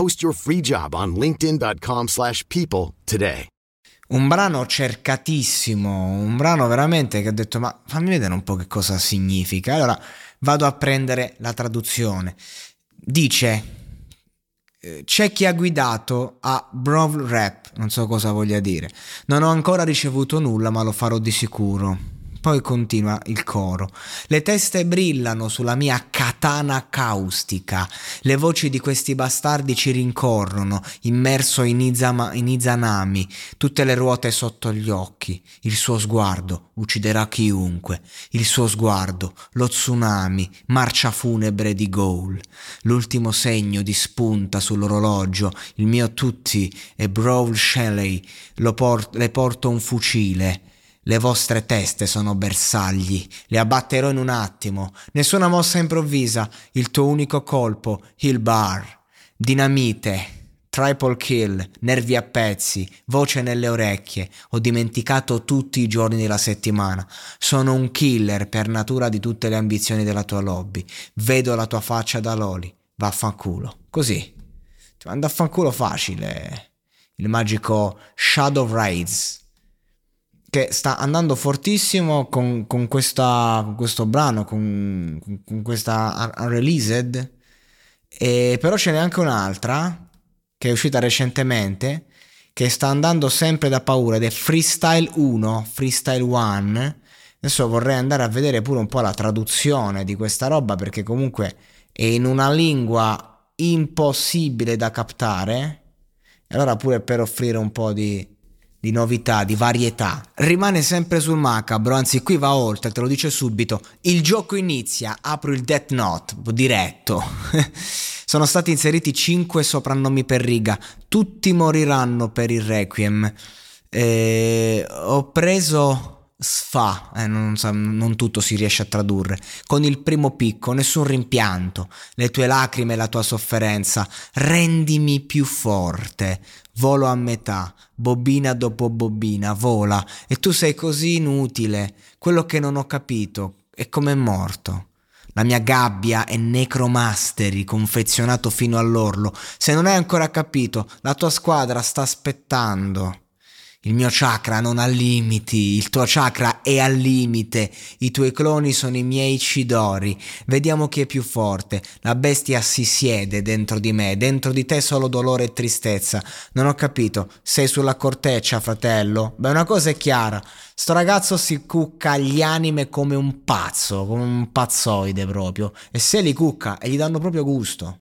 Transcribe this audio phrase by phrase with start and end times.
[0.00, 3.44] Post your free job on linkedin.com/people slash people today.
[4.08, 8.66] Un brano cercatissimo, un brano veramente che ho detto ma fammi vedere un po' che
[8.66, 9.74] cosa significa.
[9.74, 10.00] Allora
[10.38, 12.34] vado a prendere la traduzione.
[12.88, 13.64] Dice
[14.80, 18.88] eh, c'è chi ha guidato a Brawl Rap, non so cosa voglia dire.
[19.26, 22.19] Non ho ancora ricevuto nulla, ma lo farò di sicuro.
[22.40, 23.90] Poi continua il coro.
[24.28, 27.86] Le teste brillano sulla mia katana caustica.
[28.22, 34.30] Le voci di questi bastardi ci rincorrono, immerso in, Izama, in Izanami, tutte le ruote
[34.30, 35.42] sotto gli occhi.
[35.62, 38.00] Il suo sguardo ucciderà chiunque.
[38.30, 42.40] Il suo sguardo, lo tsunami, marcia funebre di Goal.
[42.84, 45.52] L'ultimo segno di spunta sull'orologio.
[45.74, 48.26] Il mio tutti è Brawl Shelley.
[48.74, 50.69] Por- le porto un fucile.
[51.10, 54.94] Le vostre teste sono bersagli, le abbatterò in un attimo.
[55.10, 59.00] Nessuna mossa improvvisa, il tuo unico colpo, il bar.
[59.36, 60.26] Dinamite,
[60.68, 64.30] triple kill, nervi a pezzi, voce nelle orecchie.
[64.50, 67.04] Ho dimenticato tutti i giorni della settimana.
[67.40, 70.84] Sono un killer per natura di tutte le ambizioni della tua lobby.
[71.14, 72.72] Vedo la tua faccia da loli.
[72.94, 73.78] Vaffanculo.
[73.90, 74.32] Così.
[74.96, 76.70] Ti manda a fanculo facile.
[77.16, 79.39] Il magico Shadow Raids
[80.50, 87.32] che sta andando fortissimo con, con, questa, con questo brano, con, con questa Unreleased,
[88.08, 90.08] e però ce n'è anche un'altra
[90.58, 92.06] che è uscita recentemente
[92.52, 96.96] che sta andando sempre da paura ed è Freestyle 1, Freestyle 1.
[97.42, 101.56] Adesso vorrei andare a vedere pure un po' la traduzione di questa roba perché comunque
[101.92, 105.82] è in una lingua impossibile da captare.
[106.46, 108.28] E allora pure per offrire un po' di,
[108.80, 110.22] di novità, di varietà.
[110.34, 113.80] Rimane sempre sul macabro, anzi qui va oltre, te lo dice subito.
[114.02, 117.22] Il gioco inizia, apro il Death Note, diretto.
[118.24, 123.30] Sono stati inseriti 5 soprannomi per riga, tutti moriranno per il Requiem.
[123.88, 130.30] E ho preso sfa, eh, non, non, tutto si riesce a tradurre, con il primo
[130.30, 136.40] picco, nessun rimpianto, le tue lacrime e la tua sofferenza, rendimi più forte,
[136.76, 142.76] volo a metà, bobina dopo bobina, vola, e tu sei così inutile, quello che non
[142.76, 144.86] ho capito è come è morto.
[145.34, 149.32] La mia gabbia è necromasteri confezionato fino all'orlo.
[149.58, 153.28] Se non hai ancora capito, la tua squadra sta aspettando.
[153.84, 157.70] Il mio chakra non ha limiti, il tuo chakra è al limite,
[158.00, 160.20] i tuoi cloni sono i miei cidori.
[160.44, 161.80] Vediamo chi è più forte.
[162.00, 166.22] La bestia si siede dentro di me, dentro di te solo dolore e tristezza.
[166.52, 169.32] Non ho capito, sei sulla corteccia, fratello?
[169.38, 170.42] Beh, una cosa è chiara,
[170.74, 175.72] sto ragazzo si cucca gli anime come un pazzo, come un pazzoide proprio.
[175.90, 177.96] E se li cucca e gli danno proprio gusto.